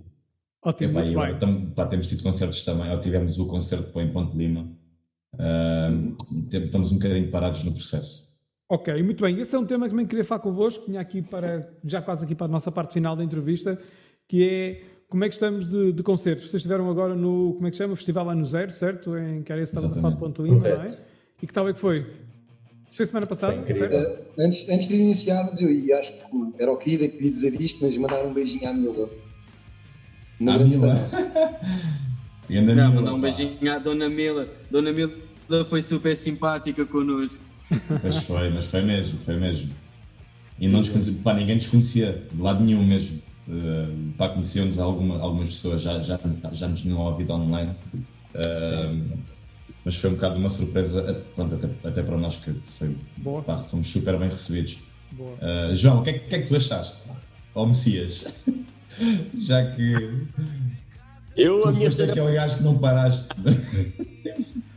Ótimo, 0.62 1.00
Epá, 1.00 1.26
muito 1.26 1.40
tam, 1.40 1.72
pá, 1.72 1.88
temos 1.88 2.08
tido 2.08 2.22
concertos 2.22 2.64
também, 2.64 2.92
ou 2.92 3.00
tivemos 3.00 3.40
o 3.40 3.48
concerto 3.48 3.98
em 4.02 4.12
Ponte 4.12 4.36
Lima. 4.36 4.70
Uh, 5.36 6.18
estamos 6.52 6.92
um 6.92 6.96
bocadinho 6.96 7.32
parados 7.32 7.64
no 7.64 7.72
processo. 7.72 8.29
Ok, 8.72 9.02
muito 9.02 9.24
bem. 9.24 9.36
Esse 9.40 9.56
é 9.56 9.60
um 9.60 9.66
tema 9.66 9.86
que 9.86 9.90
também 9.90 10.06
queria 10.06 10.24
falar 10.24 10.42
convosco, 10.42 10.86
vinha 10.86 11.02
aqui 11.02 11.24
para, 11.24 11.68
já 11.84 12.04
quase 12.04 12.24
aqui 12.24 12.36
para 12.36 12.46
a 12.46 12.50
nossa 12.50 12.72
parte 12.72 12.94
final 12.94 13.16
da 13.16 13.24
entrevista, 13.24 13.80
que 14.28 14.48
é 14.48 14.82
como 15.10 15.24
é 15.24 15.28
que 15.28 15.34
estamos 15.34 15.68
de, 15.68 15.92
de 15.92 16.04
concertos. 16.04 16.46
Vocês 16.52 16.60
estiveram 16.60 16.88
agora 16.88 17.16
no, 17.16 17.54
como 17.56 17.68
é 17.68 17.72
que 17.72 17.78
chama? 17.78 17.96
Festival 17.96 18.30
Ano 18.30 18.46
Zero, 18.46 18.70
certo? 18.70 19.18
Em 19.18 19.42
que 19.42 19.52
era 19.52 19.60
esse 19.60 19.76
estava 19.76 19.92
a 19.92 19.96
falar 19.96 20.14
de 20.14 20.20
Ponte 20.20 20.40
Lima, 20.44 20.60
não 20.60 20.84
é? 20.84 20.98
E 21.42 21.48
que 21.48 21.52
tal 21.52 21.68
é 21.68 21.74
que 21.74 21.80
foi? 21.80 22.06
Foi 22.92 23.06
semana 23.08 23.26
passada? 23.26 23.56
Uh, 23.56 24.26
antes, 24.40 24.70
antes 24.70 24.88
de 24.88 24.96
iniciarmos, 24.98 25.60
eu 25.60 25.72
e 25.72 25.92
acho 25.92 26.14
que 26.14 26.62
era 26.62 26.72
o 26.72 26.78
que 26.78 26.96
queria 26.96 27.32
dizer 27.32 27.60
isto, 27.60 27.84
mas 27.84 27.98
mandar 27.98 28.24
um 28.24 28.34
beijinho 28.34 28.70
à 28.70 28.74
Mila. 28.74 29.10
À 30.42 30.60
Mila? 30.60 30.96
Não, 32.50 32.94
mandar 32.94 33.14
um 33.16 33.22
beijinho 33.22 33.72
à 33.72 33.80
Dona 33.80 34.08
Mila. 34.10 34.48
Dona 34.70 34.92
Mila 34.92 35.12
foi 35.68 35.82
super 35.82 36.16
simpática 36.16 36.86
connosco. 36.86 37.49
Mas 38.04 38.18
foi, 38.24 38.50
mas 38.50 38.66
foi 38.66 38.82
mesmo, 38.82 39.20
foi 39.20 39.36
mesmo. 39.36 39.72
E 40.60 40.68
não 40.68 40.80
nos 40.80 40.90
conhecia, 40.90 41.14
pá, 41.24 41.34
ninguém 41.34 41.56
nos 41.56 41.68
conhecia, 41.68 42.24
de 42.32 42.42
lado 42.42 42.64
nenhum 42.64 42.86
mesmo. 42.86 43.22
Uh, 43.48 44.12
pá, 44.18 44.30
conheciam-nos 44.30 44.80
alguma, 44.80 45.20
algumas 45.20 45.50
pessoas, 45.50 45.82
já, 45.82 46.02
já, 46.04 46.20
já 46.52 46.68
nos 46.68 46.82
tinham 46.82 47.00
ouvido 47.00 47.34
online. 47.34 47.72
Uh, 48.36 49.18
mas 49.86 49.96
foi 49.96 50.10
um 50.10 50.14
bocado 50.14 50.38
uma 50.38 50.50
surpresa, 50.50 51.24
pronto, 51.36 51.56
até, 51.56 51.88
até 51.88 52.04
para 52.04 52.18
nós 52.18 52.36
que 52.38 52.54
foi, 52.78 52.96
Boa. 53.18 53.42
Pá, 53.42 53.58
fomos 53.60 53.88
super 53.88 54.18
bem 54.20 54.30
recebidos. 54.30 54.80
Uh, 55.18 55.74
João, 55.74 56.02
o 56.02 56.04
que, 56.04 56.10
é, 56.12 56.14
que, 56.20 56.36
é, 56.36 56.40
que 56.42 56.48
tu 56.48 56.56
achaste? 56.56 57.10
Ou 57.56 57.68
Messias? 57.68 58.26
Já 59.34 59.72
que. 59.72 60.26
Eu, 61.36 61.62
tu 61.62 61.70
a 61.70 61.72
minha 61.72 61.88
história... 61.88 62.12
aquele 62.12 62.34
gajo 62.34 62.58
que 62.58 62.64
não 62.64 62.78
paraste. 62.78 63.30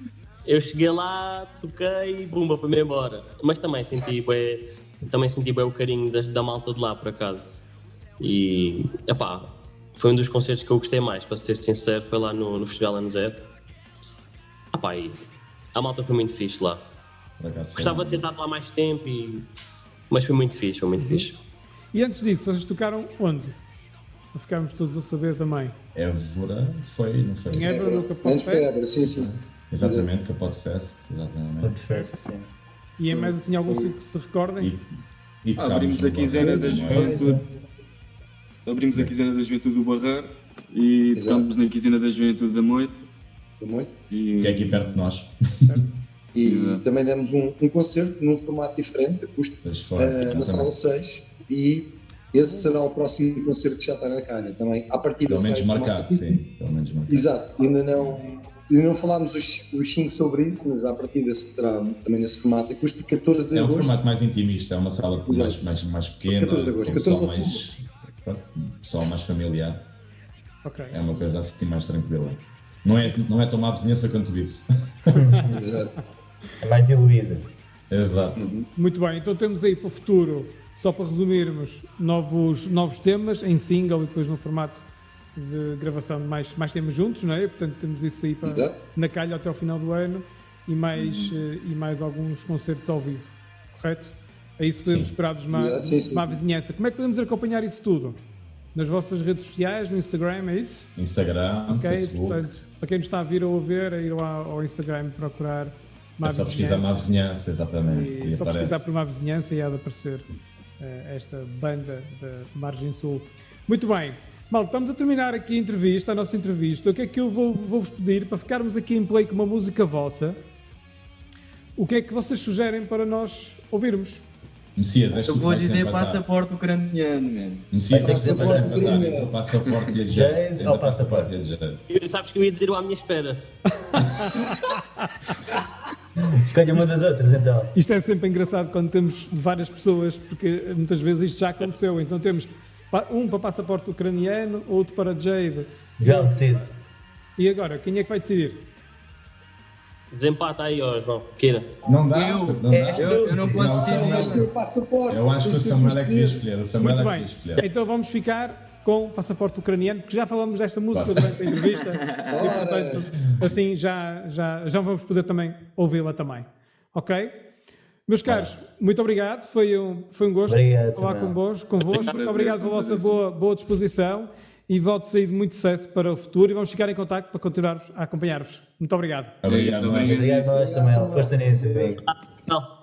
Eu 0.44 0.60
cheguei 0.60 0.90
lá, 0.90 1.46
toquei 1.60 2.22
e 2.22 2.26
bumba, 2.26 2.56
fui-me 2.56 2.80
embora. 2.80 3.24
Mas 3.42 3.58
também 3.58 3.84
senti 3.84 4.20
bem, 4.20 4.64
também 5.10 5.28
senti 5.28 5.52
bem 5.52 5.64
o 5.64 5.70
carinho 5.70 6.10
da, 6.10 6.20
da 6.22 6.42
malta 6.42 6.74
de 6.74 6.80
lá, 6.80 6.96
por 6.96 7.08
acaso. 7.08 7.64
E, 8.20 8.84
epá, 9.06 9.44
foi 9.94 10.12
um 10.12 10.16
dos 10.16 10.28
concertos 10.28 10.64
que 10.64 10.70
eu 10.70 10.78
gostei 10.78 11.00
mais, 11.00 11.24
para 11.24 11.36
ser 11.36 11.56
sincero, 11.56 12.04
foi 12.04 12.18
lá 12.18 12.32
no, 12.32 12.58
no 12.58 12.66
Festival 12.66 12.96
Ano 12.96 13.08
Zero. 13.08 13.36
Epá, 14.74 14.96
e 14.96 15.10
a 15.74 15.80
malta 15.80 16.02
foi 16.02 16.14
muito 16.14 16.34
fixe 16.34 16.62
lá. 16.62 16.78
Gostava 17.74 18.04
de 18.04 18.10
ter 18.10 18.16
estado 18.16 18.38
lá 18.38 18.46
mais 18.46 18.70
tempo, 18.70 19.08
e... 19.08 19.42
mas 20.10 20.24
foi 20.24 20.34
muito 20.34 20.56
fixe, 20.56 20.80
foi 20.80 20.88
muito 20.88 21.02
uhum. 21.02 21.08
fixe. 21.08 21.34
E 21.94 22.02
antes 22.02 22.22
disso, 22.22 22.44
vocês 22.44 22.64
tocaram 22.64 23.08
onde? 23.20 23.42
Para 24.32 24.40
ficarmos 24.40 24.72
todos 24.72 24.96
a 24.96 25.02
saber 25.02 25.36
também. 25.36 25.70
Évora 25.94 26.74
foi, 26.82 27.22
não 27.22 27.36
foi? 27.36 27.52
Em 27.52 27.64
Évora, 27.64 27.96
no 27.96 28.04
Capote 28.04 28.44
Fest? 28.44 28.48
Évora, 28.48 28.86
sim, 28.86 29.06
sim. 29.06 29.30
Exatamente, 29.72 30.24
Capote 30.24 30.56
Fest, 30.56 30.98
exatamente. 31.10 31.54
Capote 31.54 31.80
Fest, 31.80 32.16
sim. 32.16 32.40
E 33.00 33.10
é 33.10 33.14
mais 33.14 33.36
assim 33.36 33.56
algum 33.56 33.74
sítio 33.74 33.94
que 33.94 34.04
se 34.04 34.18
recordem? 34.18 34.78
E, 35.44 35.52
e 35.52 35.56
abrimos 35.58 36.04
a 36.04 36.10
quinzena 36.10 36.56
da 36.56 36.70
juventude. 36.70 37.40
Abrimos 38.66 38.98
a 38.98 39.04
quinzena 39.04 39.34
da 39.34 39.42
juventude 39.42 39.74
do 39.74 39.82
Barreiro 39.82 40.28
e 40.72 41.16
tocamos 41.16 41.56
na 41.56 41.66
quinzena 41.66 41.98
da 41.98 42.08
juventude 42.08 42.54
da 42.54 42.62
Moita. 42.62 42.92
Da 43.60 43.66
Moita? 43.66 43.90
E... 44.10 44.40
Que 44.42 44.46
é 44.46 44.50
aqui 44.50 44.64
perto 44.66 44.90
de 44.92 44.96
nós. 44.96 45.28
E 46.34 46.54
Exato. 46.54 46.82
também 46.82 47.04
demos 47.04 47.30
um, 47.30 47.52
um, 47.60 47.68
concerto 47.68 48.24
num 48.24 48.38
formato 48.38 48.76
diferente, 48.76 49.24
acústico, 49.24 49.68
uh, 49.68 50.34
na 50.34 50.42
sala 50.42 50.70
6. 50.70 51.22
E 51.50 51.88
esse 52.32 52.62
será 52.62 52.80
o 52.80 52.90
próximo 52.90 53.44
concerto 53.44 53.76
que 53.76 53.84
já 53.84 53.94
está 53.94 54.08
na 54.08 54.22
calha 54.22 54.54
também. 54.54 54.86
A 54.88 54.96
partir 54.96 55.28
Pelo 55.28 55.42
menos 55.42 55.62
marcado, 55.62 56.08
sim. 56.08 56.38
Pelo 56.58 56.72
menos 56.72 56.90
marcado. 56.92 57.14
Exato, 57.14 57.62
ainda 57.62 57.84
não, 57.84 58.40
ainda 58.76 58.88
não 58.88 58.94
falámos 58.96 59.34
os, 59.34 59.72
os 59.72 59.92
cinco 59.92 60.14
sobre 60.14 60.48
isso, 60.48 60.68
mas 60.68 60.84
a 60.84 60.92
partir 60.94 61.32
será 61.34 61.84
também 62.04 62.20
nesse 62.20 62.40
formato 62.40 62.72
acústico, 62.72 63.08
14 63.08 63.48
de 63.48 63.58
agosto. 63.58 63.72
É 63.72 63.74
um 63.74 63.78
formato 63.78 64.04
mais 64.04 64.22
intimista, 64.22 64.74
é 64.74 64.78
uma 64.78 64.90
sala 64.90 65.24
mais, 65.28 65.62
mais, 65.62 65.82
mais 65.84 66.08
pequena, 66.08 66.46
14 66.46 66.64
de 66.64 66.70
agosto, 66.70 66.94
14 66.94 67.04
pessoal, 67.04 67.26
mais, 67.26 67.78
pessoal 68.80 69.04
mais 69.06 69.22
familiar. 69.22 69.82
Okay. 70.64 70.86
É 70.92 71.00
uma 71.00 71.14
coisa 71.14 71.40
assim 71.40 71.66
mais 71.66 71.86
tranquila. 71.86 72.30
Não 72.84 72.98
é, 72.98 73.14
não 73.28 73.40
é 73.40 73.46
tão 73.46 73.60
má 73.60 73.70
vizinhança 73.70 74.08
quanto 74.08 74.36
isso. 74.36 74.66
Exato. 75.58 76.04
É 76.60 76.66
mais 76.66 76.84
diluída. 76.84 77.40
Exato. 77.90 78.66
Muito 78.76 79.00
bem, 79.00 79.18
então 79.18 79.36
temos 79.36 79.62
aí 79.62 79.76
para 79.76 79.88
o 79.88 79.90
futuro, 79.90 80.46
só 80.78 80.90
para 80.90 81.06
resumirmos, 81.06 81.82
novos, 81.98 82.66
novos 82.66 82.98
temas 82.98 83.42
em 83.42 83.58
single 83.58 84.02
e 84.02 84.06
depois 84.06 84.28
no 84.28 84.36
formato 84.36 84.80
de 85.36 85.76
gravação 85.80 86.20
de 86.20 86.26
mais, 86.26 86.54
mais 86.56 86.72
temas 86.72 86.94
juntos, 86.94 87.22
não 87.24 87.34
é? 87.34 87.46
Portanto, 87.46 87.76
temos 87.80 88.02
isso 88.02 88.24
aí 88.26 88.34
para, 88.34 88.74
na 88.96 89.08
calha 89.08 89.36
até 89.36 89.48
ao 89.48 89.54
final 89.54 89.78
do 89.78 89.92
ano 89.92 90.22
e 90.68 90.74
mais, 90.74 91.30
uhum. 91.30 91.60
e 91.64 91.74
mais 91.74 92.02
alguns 92.02 92.42
concertos 92.44 92.88
ao 92.88 93.00
vivo, 93.00 93.24
correto? 93.80 94.06
É 94.58 94.66
isso 94.66 94.78
que 94.78 94.84
podemos 94.84 95.06
sim. 95.06 95.12
esperar 95.12 95.34
dos 95.34 95.46
má, 95.46 95.80
sim, 95.80 96.00
sim. 96.00 96.14
má 96.14 96.26
vizinhança. 96.26 96.72
Como 96.72 96.86
é 96.86 96.90
que 96.90 96.96
podemos 96.96 97.18
acompanhar 97.18 97.64
isso 97.64 97.80
tudo? 97.80 98.14
Nas 98.74 98.88
vossas 98.88 99.20
redes 99.20 99.44
sociais, 99.46 99.90
no 99.90 99.98
Instagram, 99.98 100.50
é 100.50 100.56
isso? 100.56 100.86
Instagram, 100.96 101.66
okay, 101.76 101.90
Facebook. 101.90 102.28
Portanto, 102.28 102.56
para 102.78 102.86
quem 102.86 102.98
nos 102.98 103.06
está 103.06 103.20
a 103.20 103.22
vir 103.22 103.44
ou 103.44 103.56
a 103.56 103.60
ver, 103.60 103.92
é 103.92 104.02
ir 104.02 104.12
ao 104.12 104.62
Instagram 104.62 105.10
procurar 105.10 105.68
Má 106.18 106.28
é 106.28 106.32
só 106.32 106.44
pesquisar 106.44 106.78
má 106.78 106.92
vizinhança, 106.92 107.50
exatamente. 107.50 108.10
E, 108.10 108.32
e 108.32 108.36
só 108.36 108.44
aparece. 108.44 108.58
pesquisar 108.58 108.80
por 108.80 108.92
má 108.92 109.04
vizinhança 109.04 109.54
e 109.54 109.62
há 109.62 109.68
de 109.68 109.76
aparecer 109.76 110.20
uh, 110.20 110.84
esta 111.14 111.44
banda 111.60 112.02
da 112.20 112.42
Margem 112.54 112.92
Sul. 112.92 113.20
Muito 113.66 113.86
bem. 113.86 114.12
Mal, 114.52 114.64
estamos 114.64 114.90
a 114.90 114.92
terminar 114.92 115.32
aqui 115.32 115.56
a 115.56 115.58
entrevista, 115.58 116.12
a 116.12 116.14
nossa 116.14 116.36
entrevista. 116.36 116.90
O 116.90 116.92
que 116.92 117.00
é 117.00 117.06
que 117.06 117.18
eu 117.18 117.30
vou-vos 117.30 117.66
vou 117.66 117.82
pedir 117.82 118.26
para 118.26 118.36
ficarmos 118.36 118.76
aqui 118.76 118.94
em 118.94 119.02
play 119.02 119.24
com 119.24 119.32
uma 119.32 119.46
música 119.46 119.86
vossa? 119.86 120.36
O 121.74 121.86
que 121.86 121.94
é 121.94 122.02
que 122.02 122.12
vocês 122.12 122.38
sugerem 122.38 122.84
para 122.84 123.06
nós 123.06 123.56
ouvirmos? 123.70 124.18
Messias, 124.76 125.16
és 125.16 125.26
Eu 125.26 125.36
vou 125.36 125.54
dizer 125.54 125.90
passaporte 125.90 126.52
ucraniano, 126.52 127.32
mano. 127.32 127.56
Messias, 127.72 128.02
vais 128.02 128.18
sempre 128.18 128.44
empatar 128.44 129.02
entre 129.02 129.22
o 129.22 129.26
passaporte 129.28 129.90
e 129.90 130.22
a 130.22 130.70
ou 130.70 130.78
passaporte? 130.78 131.34
E 131.88 132.04
a. 132.04 132.08
Sabes 132.08 132.30
que 132.30 132.38
eu 132.38 132.44
ia 132.44 132.52
dizer 132.52 132.68
o 132.68 132.74
à 132.74 132.82
minha 132.82 132.92
espera. 132.92 133.42
Escolha 136.44 136.74
uma 136.74 136.84
das 136.84 137.02
outras 137.02 137.32
então. 137.32 137.66
Isto 137.74 137.94
é 137.94 138.02
sempre 138.02 138.28
engraçado 138.28 138.70
quando 138.70 138.90
temos 138.90 139.26
várias 139.32 139.70
pessoas, 139.70 140.18
porque 140.18 140.74
muitas 140.76 141.00
vezes 141.00 141.30
isto 141.30 141.40
já 141.40 141.48
aconteceu. 141.48 141.98
Então 141.98 142.20
temos 142.20 142.46
um 143.10 143.28
para 143.28 143.38
passaporte 143.38 143.90
ucraniano, 143.90 144.62
outro 144.68 144.94
para 144.94 145.18
Jade. 145.18 145.66
Já 146.00 146.22
decide. 146.22 146.60
E 147.38 147.48
agora, 147.48 147.78
quem 147.78 147.98
é 147.98 148.02
que 148.02 148.08
vai 148.08 148.20
decidir? 148.20 148.72
Desempata 150.12 150.64
aí, 150.64 150.82
ó, 150.82 151.00
João. 151.00 151.22
Queira. 151.38 151.64
Não 151.88 152.06
dá, 152.06 152.28
eu, 152.28 152.46
não 152.46 152.70
dá. 152.70 152.90
Eu, 152.98 153.28
eu 153.28 153.36
não 153.36 153.48
posso 153.48 153.86
decidir. 153.86 154.10
Eu 155.16 155.30
acho 155.30 155.50
que 155.50 155.56
o 155.56 155.60
Samuel 155.60 155.98
é 155.98 156.02
que 156.02 156.10
devia 156.10 156.24
escolher. 156.24 156.58
O 156.58 156.64
Samuel 156.66 156.96
Muito 156.96 157.08
é 157.08 157.14
bem. 157.16 157.24
escolher. 157.24 157.64
Então 157.64 157.86
vamos 157.86 158.08
ficar 158.08 158.82
com 158.84 159.06
o 159.06 159.10
passaporte 159.10 159.58
ucraniano, 159.58 160.02
que 160.02 160.14
já 160.14 160.26
falamos 160.26 160.58
desta 160.58 160.80
música 160.80 161.14
durante 161.14 161.42
a 161.42 161.46
entrevista. 161.46 161.90
e, 161.94 162.58
portanto, 162.58 163.02
assim 163.40 163.74
já, 163.74 164.24
já, 164.28 164.68
já 164.68 164.80
vamos 164.80 165.02
poder 165.04 165.22
também 165.22 165.54
ouvi-la 165.76 166.12
também. 166.12 166.44
Ok? 166.94 167.30
Meus 168.08 168.20
caros, 168.20 168.56
muito 168.80 169.00
obrigado. 169.00 169.46
Foi 169.48 169.78
um, 169.78 170.04
foi 170.12 170.28
um 170.28 170.32
gosto 170.32 170.54
obrigado, 170.54 170.94
falar 170.94 171.20
convosco. 171.20 171.66
convosco. 171.66 172.14
Muito 172.14 172.30
obrigado 172.30 172.60
pela 172.60 172.70
vossa 172.70 172.96
boa, 172.96 173.30
boa 173.30 173.54
disposição 173.54 174.28
e 174.68 174.80
votos 174.80 175.14
aí 175.14 175.26
de 175.26 175.32
muito 175.32 175.54
sucesso 175.54 175.88
para 175.88 176.12
o 176.12 176.16
futuro 176.16 176.50
e 176.50 176.54
vamos 176.54 176.70
ficar 176.70 176.88
em 176.88 176.94
contato 176.94 177.30
para 177.30 177.40
continuar 177.40 177.84
a 177.94 178.04
acompanhar-vos. 178.04 178.62
Muito 178.78 178.94
obrigado. 178.94 179.30
Obrigado, 179.42 179.88
obrigado, 179.88 180.12
obrigado 180.12 180.46
nós 180.46 180.72
também. 180.72 180.94
Força 180.94 181.36
nisso. 181.36 181.66
Não. 182.48 182.82